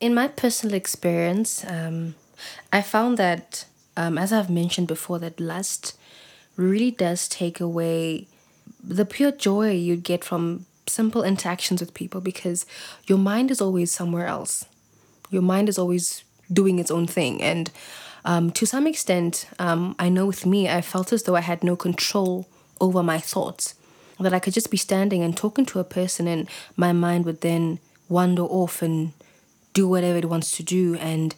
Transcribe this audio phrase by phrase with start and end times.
[0.00, 2.14] In my personal experience, um,
[2.72, 3.66] I found that,
[3.98, 5.94] um, as I've mentioned before, that lust
[6.56, 8.26] really does take away
[8.82, 12.64] the pure joy you get from simple interactions with people because
[13.06, 14.64] your mind is always somewhere else.
[15.30, 17.42] Your mind is always doing its own thing.
[17.42, 17.70] And
[18.24, 21.62] um, to some extent, um, I know with me, I felt as though I had
[21.62, 22.48] no control
[22.80, 23.74] over my thoughts.
[24.18, 26.46] That I could just be standing and talking to a person, and
[26.76, 27.78] my mind would then
[28.10, 29.14] wander off and
[29.72, 30.96] do whatever it wants to do.
[30.96, 31.34] And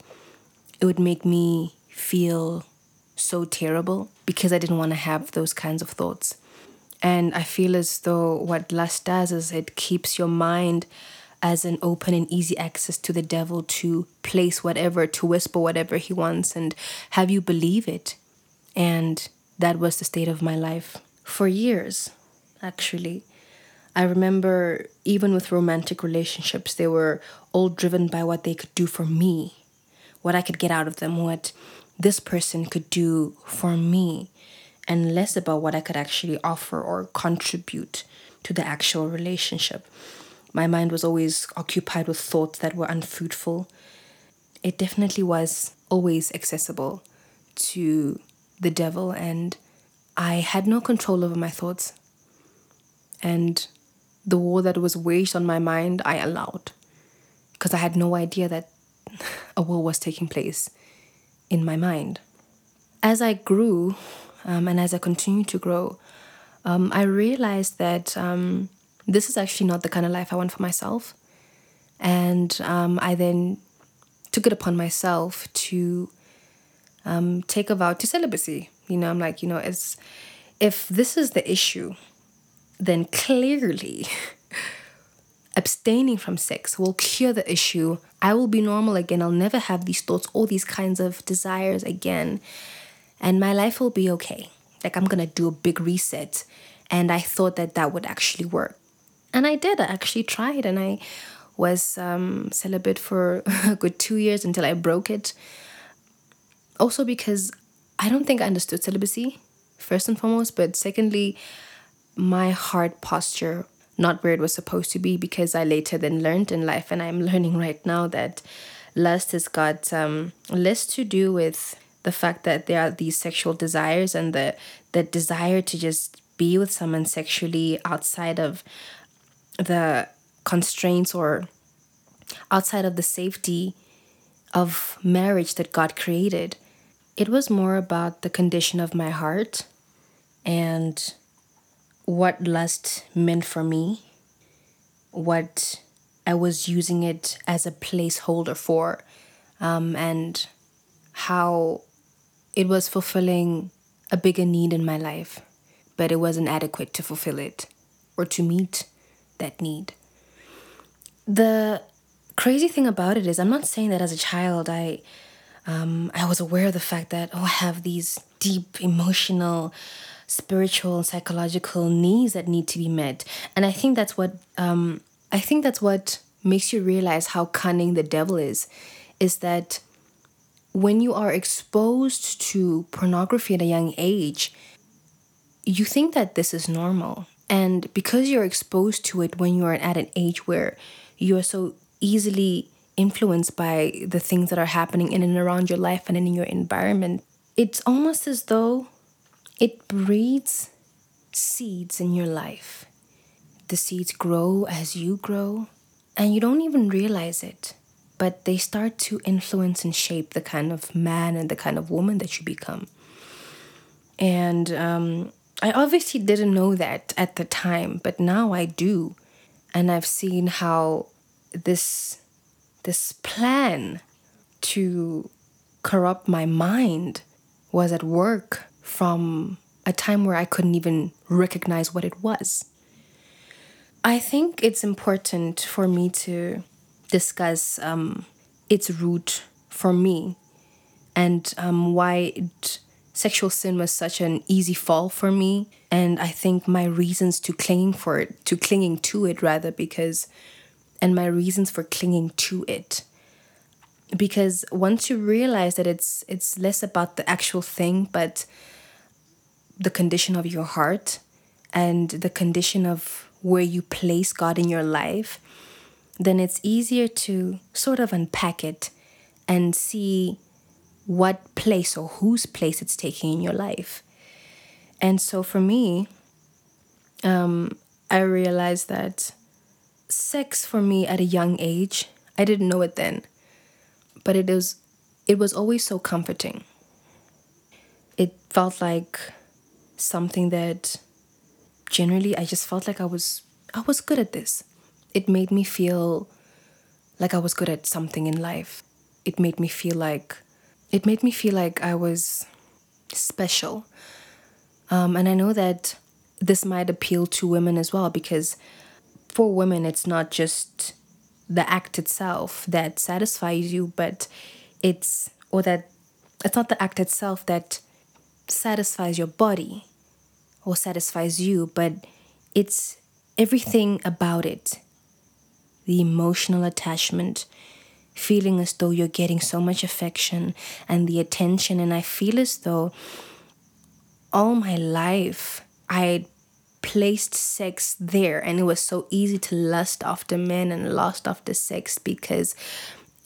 [0.81, 2.65] it would make me feel
[3.17, 6.37] so terrible because I didn't want to have those kinds of thoughts.
[7.03, 10.87] And I feel as though what lust does is it keeps your mind
[11.43, 15.97] as an open and easy access to the devil to place whatever, to whisper whatever
[15.97, 16.75] he wants and
[17.11, 18.15] have you believe it.
[18.77, 19.29] And
[19.59, 22.11] that was the state of my life for years,
[22.63, 23.25] actually.
[23.95, 27.21] I remember even with romantic relationships, they were
[27.53, 29.55] all driven by what they could do for me,
[30.23, 31.53] what I could get out of them, what
[31.99, 34.31] this person could do for me,
[34.89, 38.05] and less about what I could actually offer or contribute
[38.45, 39.87] to the actual relationship.
[40.55, 43.69] My mind was always occupied with thoughts that were unfruitful.
[44.63, 47.03] It definitely was always accessible
[47.55, 48.21] to
[48.61, 49.57] the devil, and
[50.17, 51.93] I had no control over my thoughts.
[53.23, 53.67] And
[54.25, 56.73] the war that was waged on my mind, I allowed
[57.53, 58.71] because I had no idea that
[59.57, 60.71] a war was taking place
[61.49, 62.21] in my mind.
[63.03, 63.97] As I grew
[64.45, 65.99] um, and as I continued to grow,
[66.65, 68.69] um, I realized that um,
[69.07, 71.15] this is actually not the kind of life I want for myself.
[72.01, 73.59] And um, I then
[74.33, 76.11] took it upon myself to
[77.05, 78.71] um, take a vow to celibacy.
[78.89, 79.97] You know, I'm like, you know, as
[80.61, 81.95] if this is the issue,
[82.83, 84.07] then clearly
[85.57, 87.99] abstaining from sex will cure the issue.
[88.21, 89.23] I will be normal again.
[89.23, 92.41] I'll never have these thoughts, all these kinds of desires again.
[93.21, 94.51] And my life will be okay.
[94.83, 96.45] Like I'm going to do a big reset.
[96.91, 98.77] And I thought that that would actually work.
[99.33, 99.81] And I did.
[99.81, 100.67] I actually tried.
[100.67, 100.99] And I
[101.57, 105.35] was um, celibate for a good two years until I broke it.
[106.81, 107.53] Also, because
[108.01, 109.39] I don't think I understood celibacy,
[109.79, 110.57] first and foremost.
[110.57, 111.37] But secondly,
[112.17, 113.67] my heart posture
[113.99, 117.03] not where it was supposed to be because I later then learned in life and
[117.03, 118.43] I'm learning right now that
[118.95, 123.55] lust has got um, less to do with the fact that there are these sexual
[123.55, 124.57] desires and the
[124.91, 128.65] the desire to just be with someone sexually outside of
[129.59, 130.09] the
[130.45, 131.45] constraints or
[132.51, 133.75] outside of the safety
[134.53, 136.57] of marriage that God created.
[137.17, 139.65] It was more about the condition of my heart
[140.45, 141.15] and
[142.05, 144.03] what lust meant for me,
[145.11, 145.81] what
[146.27, 149.05] I was using it as a placeholder for,
[149.61, 150.47] um, and
[151.13, 151.83] how
[152.55, 153.71] it was fulfilling
[154.11, 155.41] a bigger need in my life,
[155.97, 157.67] but it wasn't adequate to fulfill it
[158.17, 158.85] or to meet
[159.39, 159.95] that need.
[161.27, 161.83] The
[162.37, 165.03] crazy thing about it is, I'm not saying that as a child I
[165.65, 169.73] um, I was aware of the fact that oh I have these deep emotional
[170.33, 173.25] spiritual and psychological needs that need to be met.
[173.55, 175.01] And i think that's what um,
[175.31, 178.69] i think that's what makes you realize how cunning the devil is
[179.21, 179.81] is that
[180.73, 184.53] when you are exposed to pornography at a young age
[185.65, 187.27] you think that this is normal.
[187.49, 190.77] And because you're exposed to it when you're at an age where
[191.19, 195.79] you are so easily influenced by the things that are happening in and around your
[195.79, 197.23] life and in your environment
[197.57, 198.87] it's almost as though
[199.61, 200.71] it breeds
[201.33, 202.87] seeds in your life.
[203.69, 205.69] The seeds grow as you grow,
[206.17, 207.75] and you don't even realize it,
[208.19, 211.91] but they start to influence and shape the kind of man and the kind of
[211.91, 212.87] woman that you become.
[214.19, 215.33] And um,
[215.63, 219.17] I obviously didn't know that at the time, but now I do.
[219.75, 221.07] And I've seen how
[221.53, 222.21] this
[222.83, 224.01] this plan
[224.61, 225.31] to
[225.83, 227.23] corrupt my mind
[227.71, 232.67] was at work from a time where I couldn't even recognize what it was.
[234.05, 236.63] I think it's important for me to
[237.11, 238.27] discuss um,
[238.69, 240.37] its root for me
[241.15, 242.79] and um, why it,
[243.13, 247.53] sexual sin was such an easy fall for me and i think my reasons to
[247.53, 250.27] clinging for it to clinging to it rather because
[251.03, 253.05] and my reasons for clinging to it
[254.17, 258.47] because once you realize that it's it's less about the actual thing but
[259.83, 261.19] the condition of your heart
[261.73, 265.41] and the condition of where you place God in your life,
[266.19, 268.91] then it's easier to sort of unpack it
[269.49, 270.39] and see
[271.07, 274.03] what place or whose place it's taking in your life.
[275.01, 276.07] And so for me,
[277.25, 277.77] um,
[278.11, 279.33] I realized that
[280.09, 282.09] sex for me at a young age,
[282.39, 283.23] I didn't know it then,
[284.23, 284.77] but it was
[285.27, 286.65] it was always so comforting.
[288.17, 289.19] It felt like
[290.03, 290.97] something that
[291.91, 293.43] generally I just felt like I was
[293.75, 294.65] I was good at this.
[295.15, 296.29] It made me feel
[297.19, 298.83] like I was good at something in life.
[299.25, 300.37] It made me feel like
[300.91, 302.47] it made me feel like I was
[303.13, 303.87] special.
[304.91, 305.97] Um, and I know that
[306.41, 308.57] this might appeal to women as well because
[309.29, 310.95] for women, it's not just
[311.49, 314.29] the act itself that satisfies you, but
[314.83, 315.91] it's, or that
[316.45, 317.81] it's not the act itself that
[318.49, 319.87] satisfies your body
[320.65, 321.93] or satisfies you, but
[322.55, 322.97] it's
[323.39, 324.79] everything about it
[325.85, 327.45] the emotional attachment,
[328.15, 330.55] feeling as though you're getting so much affection
[330.89, 331.81] and the attention.
[331.81, 332.93] And I feel as though
[334.33, 336.27] all my life I
[336.83, 341.55] placed sex there and it was so easy to lust after men and lust after
[341.55, 342.55] sex because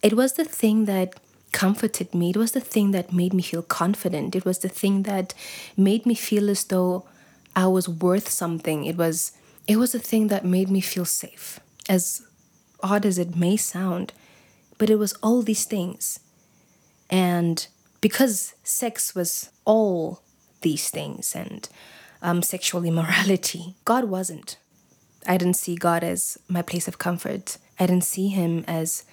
[0.03, 1.19] it was the thing that
[1.53, 2.31] comforted me.
[2.31, 4.37] It was the thing that made me feel confident.
[4.37, 5.33] It was the thing that
[5.77, 7.07] made me feel as though
[7.57, 8.85] I was worth something.
[8.85, 9.33] It was
[9.67, 11.59] it was a thing that made me feel safe.
[11.89, 12.23] As
[12.81, 14.13] odd as it may sound,
[14.79, 16.21] but it was all these things.
[17.09, 17.67] And
[18.01, 20.23] because sex was all
[20.61, 21.69] these things and
[22.23, 24.59] um, sexual immorality, God wasn't.
[25.27, 27.59] I didn't see God as my place of comfort.
[27.81, 29.05] I didn't see Him as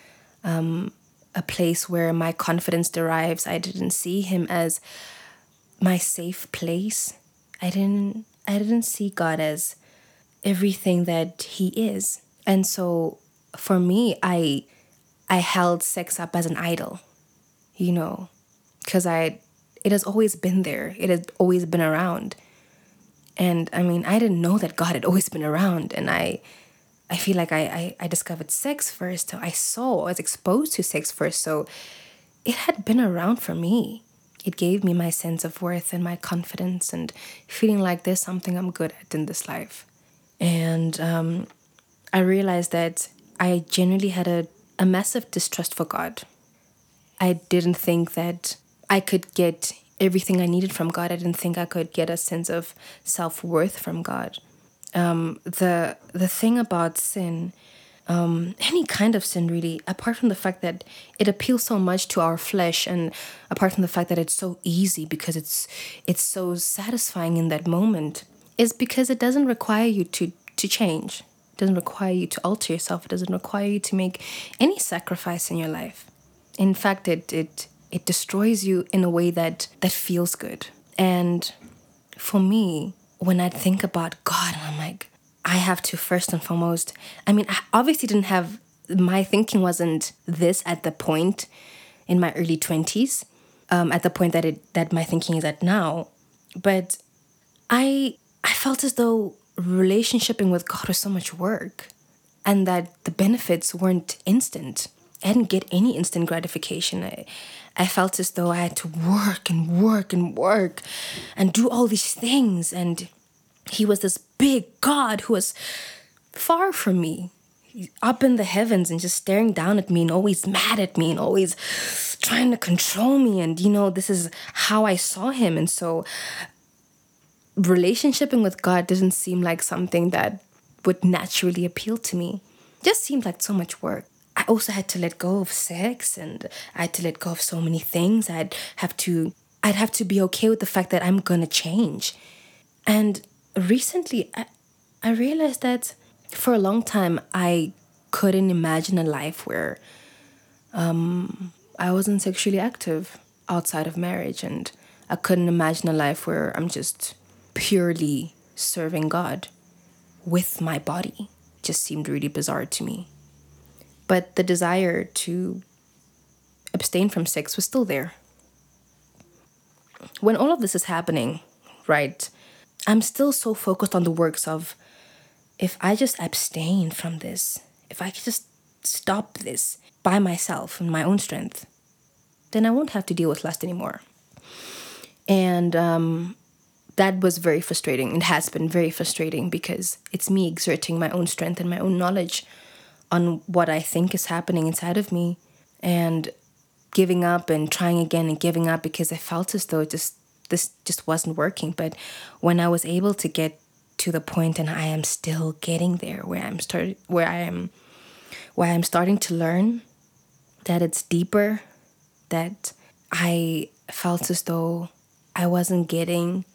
[0.44, 0.92] um,
[1.34, 3.48] a place where my confidence derives.
[3.48, 4.82] I didn't see Him as
[5.82, 7.14] my safe place.
[7.62, 9.76] I didn't I didn't see God as
[10.44, 12.22] everything that he is.
[12.46, 13.20] And so
[13.56, 14.66] for me, I
[15.30, 17.00] I held sex up as an idol,
[17.76, 18.30] you know,
[18.84, 19.40] because I
[19.84, 20.96] it has always been there.
[20.98, 22.36] It has always been around.
[23.38, 25.94] And I mean, I didn't know that God had always been around.
[25.94, 26.42] And I
[27.10, 29.34] I feel like I, I, I discovered sex first.
[29.34, 31.42] I saw, I was exposed to sex first.
[31.42, 31.68] So
[32.46, 34.03] it had been around for me
[34.44, 37.12] it gave me my sense of worth and my confidence and
[37.48, 39.86] feeling like there's something I'm good at in this life.
[40.40, 41.48] And um,
[42.12, 43.10] I realized that
[43.40, 44.48] I genuinely had a,
[44.78, 46.24] a massive distrust for God.
[47.20, 48.58] I didn't think that
[48.90, 51.12] I could get everything I needed from God.
[51.12, 54.40] I didn't think I could get a sense of self worth from God.
[54.94, 57.54] Um, the the thing about sin
[58.08, 60.84] um, any kind of sin really apart from the fact that
[61.20, 63.14] it appeals so much to our flesh and
[63.50, 65.68] apart from the fact that it's so easy because it's
[66.06, 68.26] it's so satisfying in that moment
[68.58, 71.22] is because it doesn't require you to to change.
[71.54, 73.06] It doesn't require you to alter yourself.
[73.06, 74.22] It doesn't require you to make
[74.60, 76.06] any sacrifice in your life.
[76.58, 80.68] In fact it it it destroys you in a way that that feels good.
[80.98, 81.52] And
[82.18, 85.10] for me when i think about god i'm like
[85.46, 86.94] I have to first and foremost,
[87.28, 88.60] I mean, I obviously didn't have,
[88.90, 91.48] my thinking wasn't this at the point
[92.08, 93.26] in my early 20s,
[93.70, 96.08] um, at the point that it that my thinking is at now.
[96.56, 96.98] But
[97.70, 101.88] I I felt as though relationshiping with God was so much work
[102.46, 104.88] and that the benefits weren't instant.
[105.24, 107.04] I didn't get any instant gratification.
[107.04, 107.26] I,
[107.78, 110.82] I felt as though I had to work and work and work
[111.36, 113.08] and do all these things and
[113.72, 115.54] he was this big God who was
[116.32, 117.32] far from me,
[118.02, 121.12] up in the heavens and just staring down at me and always mad at me
[121.12, 121.56] and always
[122.22, 123.42] trying to control me.
[123.42, 125.58] And, you know, this is how I saw him.
[125.58, 126.06] And so,
[127.58, 130.44] relationshiping with God doesn't seem like something that
[130.86, 132.42] would naturally appeal to me.
[132.82, 134.06] It just seemed like so much work.
[134.36, 137.42] I also had to let go of sex and I had to let go of
[137.42, 138.30] so many things.
[138.30, 139.34] I'd have to
[139.66, 142.16] I'd have to be okay with the fact that I'm gonna change.
[142.86, 143.22] And
[143.56, 144.46] recently I,
[145.02, 145.96] I realized that
[146.30, 147.74] for a long time I
[148.12, 149.80] couldn't imagine a life where
[150.74, 153.18] um, I wasn't sexually active
[153.50, 154.72] outside of marriage, and
[155.10, 157.16] I couldn't imagine a life where I'm just
[157.54, 159.48] purely serving God
[160.26, 161.16] with my body.
[161.18, 163.08] It just seemed really bizarre to me.
[164.08, 165.62] But the desire to
[166.74, 168.14] abstain from sex was still there.
[170.22, 171.40] When all of this is happening,
[171.88, 172.30] right,
[172.86, 174.76] I'm still so focused on the works of
[175.60, 178.48] if I just abstain from this, if I could just
[178.86, 181.66] stop this by myself and my own strength,
[182.52, 184.02] then I won't have to deal with lust anymore.
[185.28, 186.36] And um,
[186.98, 188.16] that was very frustrating.
[188.16, 191.98] It has been very frustrating because it's me exerting my own strength and my own
[191.98, 192.46] knowledge
[193.12, 195.38] on what I think is happening inside of me
[195.80, 196.30] and
[196.92, 200.16] giving up and trying again and giving up because I felt as though it just
[200.54, 201.72] this just wasn't working.
[201.72, 201.96] But
[202.40, 203.60] when I was able to get
[203.98, 207.70] to the point and I am still getting there where I'm started where I am
[208.56, 209.82] where I'm starting to learn
[210.66, 211.62] that it's deeper,
[212.30, 212.74] that
[213.12, 214.90] I felt as though
[215.36, 216.46] I wasn't getting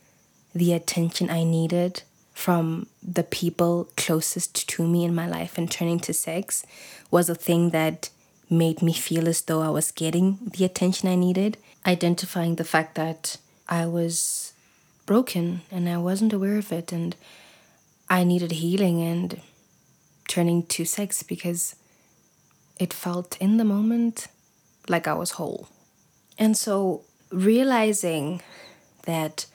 [0.55, 2.03] the attention I needed
[2.35, 6.65] from the people closest to me in my life and turning to sex
[7.11, 8.11] was a thing that
[8.49, 11.59] made me feel as though I was getting the attention I needed.
[11.85, 13.39] Identifying the fact that
[13.69, 14.53] I was
[15.07, 17.17] broken and I wasn't aware of it and
[18.09, 19.41] I needed healing and
[20.29, 21.75] turning to sex because
[22.79, 24.29] it felt in the moment
[24.89, 25.69] like I was whole.
[26.39, 28.41] And so realizing
[29.05, 29.47] that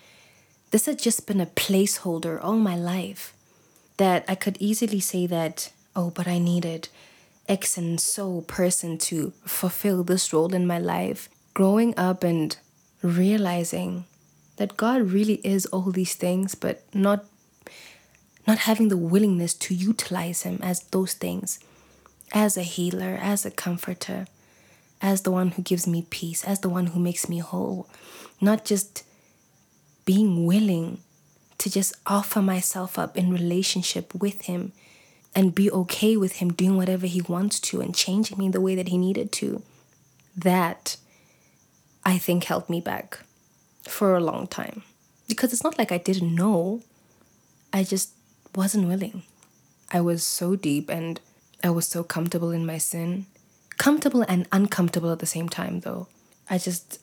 [0.71, 3.33] this had just been a placeholder all my life,
[3.97, 6.89] that I could easily say that, oh, but I needed
[7.47, 11.29] X and so person to fulfill this role in my life.
[11.53, 12.57] Growing up and
[13.03, 14.05] realizing
[14.57, 17.25] that God really is all these things, but not
[18.45, 21.59] not having the willingness to utilize him as those things
[22.33, 24.25] as a healer, as a comforter,
[25.01, 27.87] as the one who gives me peace, as the one who makes me whole.
[28.41, 29.03] Not just
[30.05, 30.99] being willing
[31.59, 34.73] to just offer myself up in relationship with Him
[35.35, 38.75] and be okay with Him doing whatever He wants to and changing me the way
[38.75, 39.61] that He needed to.
[40.35, 40.97] That
[42.05, 43.19] I think held me back
[43.87, 44.83] for a long time.
[45.27, 46.81] Because it's not like I didn't know,
[47.71, 48.11] I just
[48.55, 49.23] wasn't willing.
[49.91, 51.19] I was so deep and
[51.63, 53.25] I was so comfortable in my sin.
[53.77, 56.07] Comfortable and uncomfortable at the same time, though.
[56.49, 56.99] I just,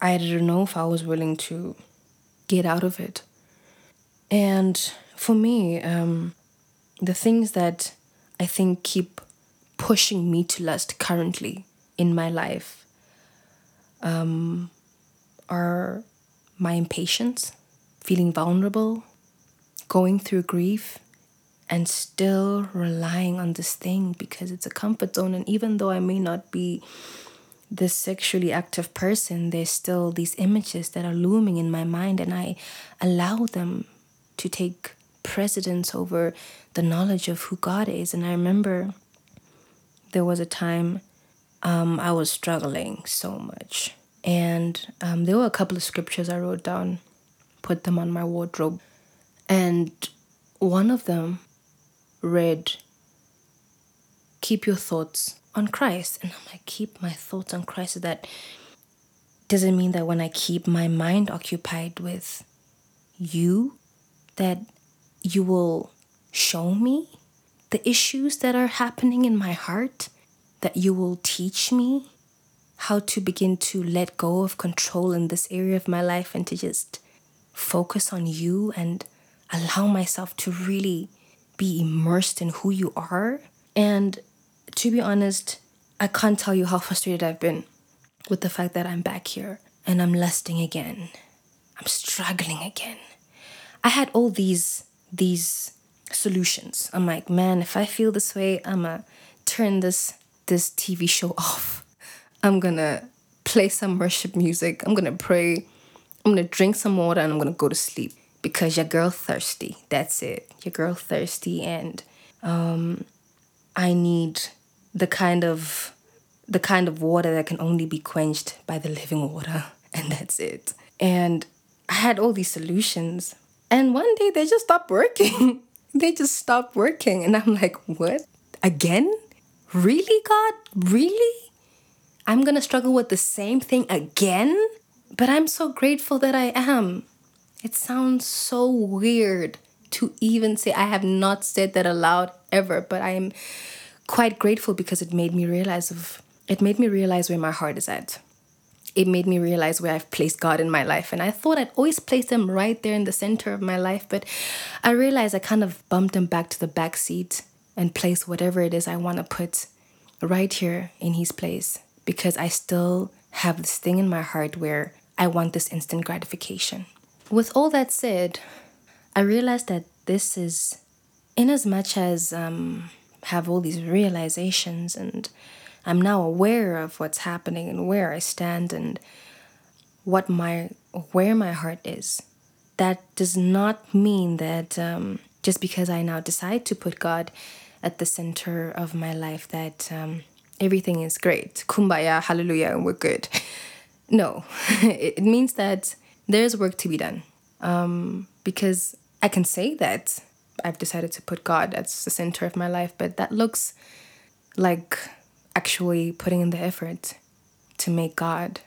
[0.00, 1.76] I didn't know if I was willing to
[2.48, 3.22] get out of it.
[4.30, 4.76] And
[5.16, 6.34] for me, um,
[7.00, 7.94] the things that
[8.40, 9.20] I think keep
[9.76, 12.83] pushing me to lust currently in my life
[14.04, 14.70] um,
[15.48, 16.04] are
[16.58, 17.52] my impatience,
[18.00, 19.02] feeling vulnerable,
[19.88, 20.98] going through grief,
[21.68, 25.34] and still relying on this thing because it's a comfort zone.
[25.34, 26.82] And even though I may not be
[27.70, 32.32] this sexually active person, there's still these images that are looming in my mind, and
[32.32, 32.56] I
[33.00, 33.86] allow them
[34.36, 34.92] to take
[35.22, 36.34] precedence over
[36.74, 38.12] the knowledge of who God is.
[38.12, 38.92] And I remember
[40.12, 41.00] there was a time
[41.64, 43.94] um, I was struggling so much.
[44.22, 46.98] And um, there were a couple of scriptures I wrote down,
[47.62, 48.80] put them on my wardrobe.
[49.48, 49.90] And
[50.58, 51.40] one of them
[52.22, 52.76] read,
[54.40, 56.18] Keep your thoughts on Christ.
[56.22, 58.00] And I'm like, Keep my thoughts on Christ.
[58.02, 58.26] That
[59.48, 62.44] doesn't mean that when I keep my mind occupied with
[63.18, 63.78] you,
[64.36, 64.58] that
[65.22, 65.90] you will
[66.32, 67.08] show me
[67.70, 70.08] the issues that are happening in my heart,
[70.64, 72.06] that you will teach me
[72.88, 76.46] how to begin to let go of control in this area of my life and
[76.46, 77.00] to just
[77.52, 79.04] focus on you and
[79.52, 81.10] allow myself to really
[81.58, 83.42] be immersed in who you are.
[83.76, 84.18] And
[84.76, 85.60] to be honest,
[86.00, 87.64] I can't tell you how frustrated I've been
[88.30, 91.10] with the fact that I'm back here and I'm lusting again.
[91.78, 92.96] I'm struggling again.
[93.84, 95.74] I had all these these
[96.10, 96.88] solutions.
[96.94, 99.00] I'm like, man, if I feel this way, I'ma
[99.44, 100.14] turn this
[100.46, 101.84] this TV show off.
[102.42, 103.08] I'm gonna
[103.44, 104.82] play some worship music.
[104.86, 105.66] I'm gonna pray.
[106.24, 109.76] I'm gonna drink some water and I'm gonna go to sleep because your girl thirsty.
[109.88, 110.50] That's it.
[110.62, 112.02] Your girl thirsty and
[112.42, 113.04] um
[113.76, 114.40] I need
[114.94, 115.94] the kind of
[116.46, 120.38] the kind of water that can only be quenched by the living water and that's
[120.38, 120.74] it.
[121.00, 121.46] And
[121.88, 123.34] I had all these solutions
[123.70, 125.60] and one day they just stopped working.
[125.94, 128.22] they just stopped working and I'm like, "What?
[128.62, 129.12] Again?
[129.74, 130.54] Really, God?
[130.74, 131.50] Really?
[132.26, 134.56] I'm going to struggle with the same thing again?"
[135.16, 137.04] But I'm so grateful that I am
[137.64, 139.56] it sounds so weird
[139.92, 143.32] to even say, I have not said that aloud ever, but I am
[144.06, 147.78] quite grateful because it made me realize of it made me realize where my heart
[147.78, 148.18] is at.
[148.94, 151.12] It made me realize where I've placed God in my life.
[151.12, 154.06] And I thought I'd always place him right there in the center of my life,
[154.10, 154.26] but
[154.84, 157.42] I realized I kind of bumped him back to the back seat
[157.76, 159.66] and place whatever it is I want to put
[160.20, 164.94] right here in his place because I still have this thing in my heart where
[165.18, 166.86] I want this instant gratification.
[167.30, 168.40] With all that said,
[169.16, 170.78] I realized that this is,
[171.36, 172.90] in as much as um,
[173.24, 175.28] have all these realizations and
[175.86, 178.98] I'm now aware of what's happening and where I stand and
[180.04, 180.70] what my
[181.12, 182.22] where my heart is.
[182.76, 187.30] That does not mean that um, just because I now decide to put God
[187.84, 190.22] at the center of my life that um,
[190.58, 191.64] everything is great.
[191.68, 193.28] Kumbaya, hallelujah, and we're good.
[194.08, 194.44] No,
[194.82, 195.94] it means that
[196.26, 197.22] there's work to be done.
[197.60, 200.18] Um, because I can say that
[200.64, 203.74] I've decided to put God at the center of my life, but that looks
[204.56, 204.98] like
[205.54, 207.18] actually putting in the effort
[207.78, 208.60] to make God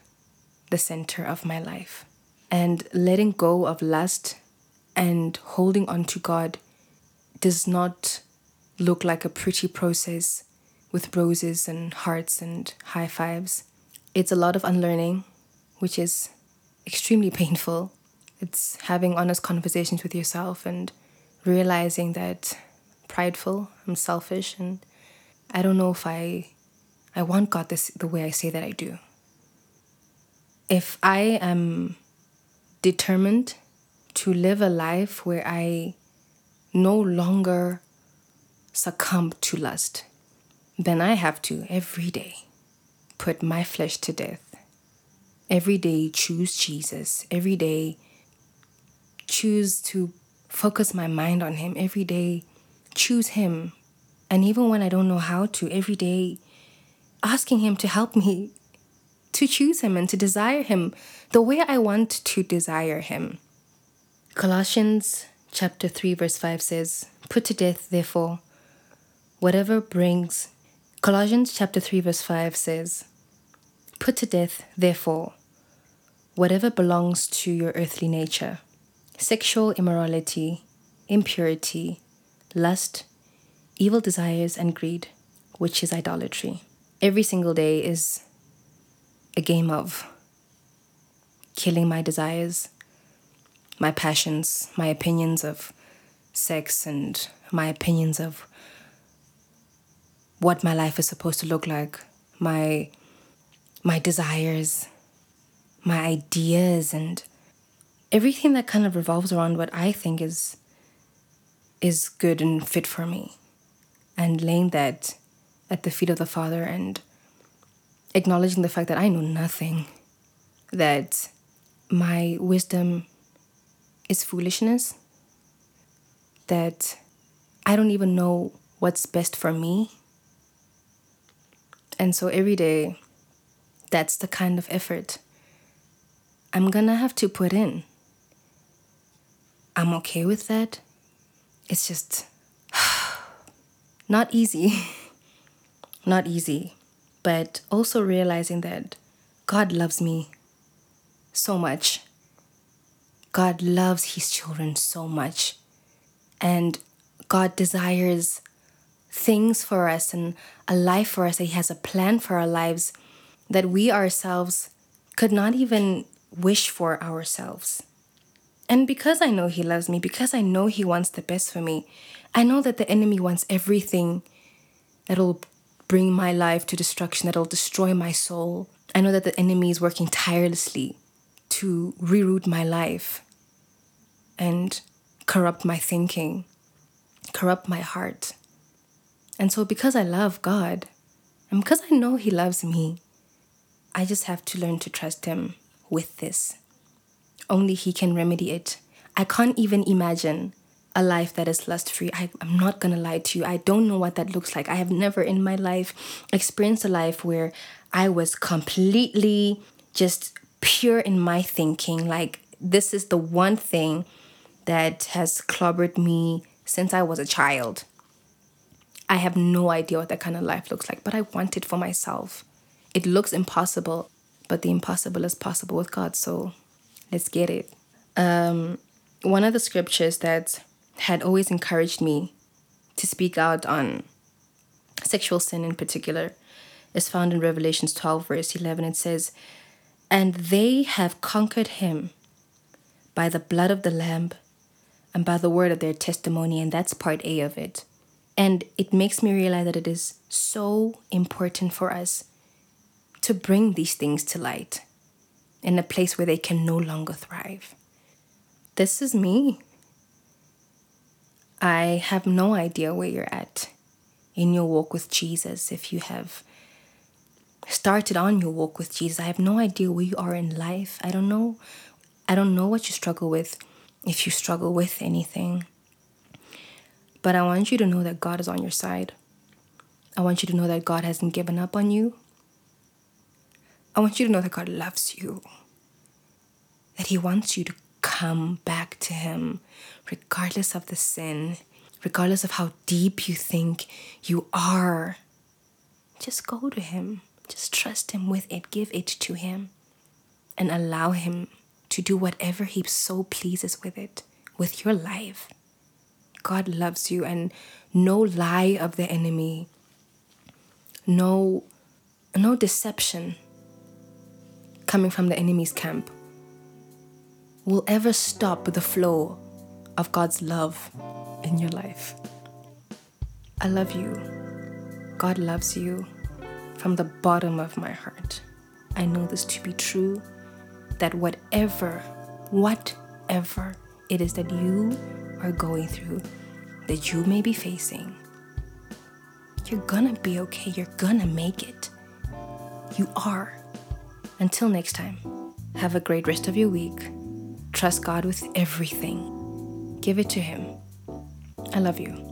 [0.70, 2.06] the center of my life.
[2.50, 4.38] And letting go of lust
[4.96, 6.58] and holding on to God
[7.40, 8.22] does not
[8.80, 10.44] look like a pretty process
[10.92, 13.64] with roses and hearts and high fives.
[14.14, 15.24] It's a lot of unlearning,
[15.80, 16.30] which is
[16.86, 17.92] extremely painful.
[18.40, 20.92] It's having honest conversations with yourself and
[21.44, 22.58] realizing that
[23.08, 24.80] prideful, I'm selfish, and
[25.52, 26.50] I don't know if I
[27.16, 29.00] I want God this the way I say that I do.
[30.70, 31.96] If I am
[32.82, 33.56] determined
[34.16, 35.96] to live a life where I
[36.74, 37.82] no longer
[38.78, 40.06] succumb to lust,
[40.78, 42.36] then I have to every day
[43.18, 44.44] put my flesh to death.
[45.50, 47.26] Every day choose Jesus.
[47.32, 47.98] Every day
[49.28, 50.14] choose to
[50.48, 51.74] focus my mind on Him.
[51.78, 52.44] Every day
[52.94, 53.72] choose Him.
[54.30, 56.38] And even when I don't know how to, every day
[57.24, 58.52] asking Him to help me
[59.32, 60.94] to choose Him and to desire Him
[61.32, 63.40] the way I want to desire Him.
[64.36, 68.40] Colossians chapter 3, verse 5 says, Put to death, therefore,
[69.40, 70.50] whatever brings.
[71.02, 73.06] Colossians chapter 3, verse 5 says,
[74.00, 75.34] Put to death, therefore,
[76.36, 78.60] whatever belongs to your earthly nature
[79.18, 80.64] sexual immorality,
[81.08, 82.00] impurity,
[82.54, 83.04] lust,
[83.80, 85.08] evil desires, and greed,
[85.58, 86.62] which is idolatry.
[87.02, 88.22] Every single day is
[89.36, 90.06] a game of
[91.56, 92.70] killing my desires,
[93.80, 95.74] my passions, my opinions of
[96.32, 98.47] sex, and my opinions of
[100.40, 102.00] what my life is supposed to look like,
[102.40, 102.90] my
[103.84, 104.88] my desires,
[105.84, 107.24] my ideas and
[108.12, 110.58] everything that kind of revolves around what I think is
[111.82, 113.38] is good and fit for me.
[114.18, 115.16] And laying that
[115.70, 117.00] at the feet of the Father and
[118.16, 119.86] acknowledging the fact that I know nothing,
[120.72, 121.30] that
[121.92, 123.06] my wisdom
[124.10, 124.96] is foolishness,
[126.48, 126.98] that
[127.66, 129.92] I don't even know what's best for me.
[132.00, 133.00] And so every day,
[133.90, 135.18] that's the kind of effort
[136.54, 137.84] I'm gonna have to put in.
[139.76, 140.80] I'm okay with that.
[141.70, 142.26] It's just
[144.10, 144.74] not easy.
[146.06, 146.74] not easy.
[147.22, 148.96] But also realizing that
[149.46, 150.30] God loves me
[151.34, 152.02] so much.
[153.34, 155.58] God loves his children so much.
[156.40, 156.80] And
[157.28, 158.42] God desires
[159.18, 160.36] things for us and
[160.68, 161.40] a life for us.
[161.40, 162.94] He has a plan for our lives
[163.50, 164.70] that we ourselves
[165.16, 167.84] could not even wish for ourselves.
[168.70, 171.62] And because I know He loves me, because I know He wants the best for
[171.62, 171.88] me,
[172.36, 174.22] I know that the enemy wants everything
[175.08, 175.42] that'll
[175.88, 178.70] bring my life to destruction, that'll destroy my soul.
[178.94, 180.98] I know that the enemy is working tirelessly
[181.50, 183.24] to reroute my life
[184.38, 184.80] and
[185.26, 186.46] corrupt my thinking,
[187.34, 188.34] corrupt my heart.
[189.40, 190.88] And so, because I love God,
[191.52, 192.98] and because I know He loves me,
[193.94, 195.56] I just have to learn to trust Him
[195.90, 196.58] with this.
[197.50, 198.80] Only He can remedy it.
[199.16, 200.54] I can't even imagine
[200.96, 202.10] a life that is lust free.
[202.14, 203.46] I'm not gonna lie to you.
[203.46, 204.68] I don't know what that looks like.
[204.68, 207.52] I have never in my life experienced a life where
[207.94, 209.62] I was completely
[209.94, 212.08] just pure in my thinking.
[212.08, 214.06] Like, this is the one thing
[214.66, 217.84] that has clobbered me since I was a child.
[219.10, 221.66] I have no idea what that kind of life looks like, but I want it
[221.66, 222.44] for myself.
[222.94, 224.10] It looks impossible,
[224.48, 226.16] but the impossible is possible with God.
[226.16, 226.54] So
[227.12, 227.72] let's get it.
[228.18, 228.80] Um,
[229.22, 230.64] one of the scriptures that
[230.98, 232.34] had always encouraged me
[232.98, 234.04] to speak out on
[235.04, 236.34] sexual sin in particular
[236.94, 238.84] is found in Revelations 12, verse 11.
[238.84, 239.32] It says,
[240.10, 242.10] And they have conquered him
[243.16, 244.32] by the blood of the Lamb
[245.14, 246.60] and by the word of their testimony.
[246.60, 247.86] And that's part A of it.
[248.38, 252.26] And it makes me realize that it is so important for us
[253.22, 254.82] to bring these things to light
[255.64, 257.74] in a place where they can no longer thrive.
[258.76, 259.60] This is me.
[261.60, 263.70] I have no idea where you're at
[264.36, 265.72] in your walk with Jesus.
[265.72, 266.44] If you have
[267.68, 271.00] started on your walk with Jesus, I have no idea where you are in life.
[271.04, 271.58] I don't know.
[272.30, 273.58] I don't know what you struggle with
[274.06, 275.66] if you struggle with anything.
[277.22, 279.14] But I want you to know that God is on your side.
[280.16, 282.16] I want you to know that God hasn't given up on you.
[283.96, 285.42] I want you to know that God loves you,
[286.98, 289.60] that He wants you to come back to Him,
[290.12, 291.58] regardless of the sin,
[292.04, 293.86] regardless of how deep you think
[294.24, 295.18] you are.
[296.20, 297.22] Just go to Him.
[297.48, 298.72] Just trust Him with it.
[298.72, 299.70] Give it to Him
[300.58, 301.48] and allow Him
[301.90, 304.24] to do whatever He so pleases with it,
[304.58, 305.48] with your life.
[306.48, 307.54] God loves you, and
[307.94, 309.68] no lie of the enemy,
[311.06, 311.66] no,
[312.38, 313.36] no deception
[314.86, 316.10] coming from the enemy's camp
[317.66, 319.38] will ever stop the flow
[319.98, 320.90] of God's love
[321.44, 322.16] in your life.
[323.60, 324.16] I love you.
[325.18, 326.08] God loves you
[326.78, 328.40] from the bottom of my heart.
[328.96, 330.22] I know this to be true
[331.00, 332.00] that whatever,
[332.52, 333.76] whatever
[334.10, 334.98] it is that you
[335.42, 336.22] are going through,
[336.88, 338.16] that you may be facing,
[339.68, 340.72] you're gonna be okay.
[340.72, 341.90] You're gonna make it.
[342.98, 343.54] You are.
[344.40, 345.18] Until next time,
[345.76, 347.12] have a great rest of your week.
[347.74, 350.00] Trust God with everything.
[350.00, 350.78] Give it to Him.
[351.74, 352.27] I love you.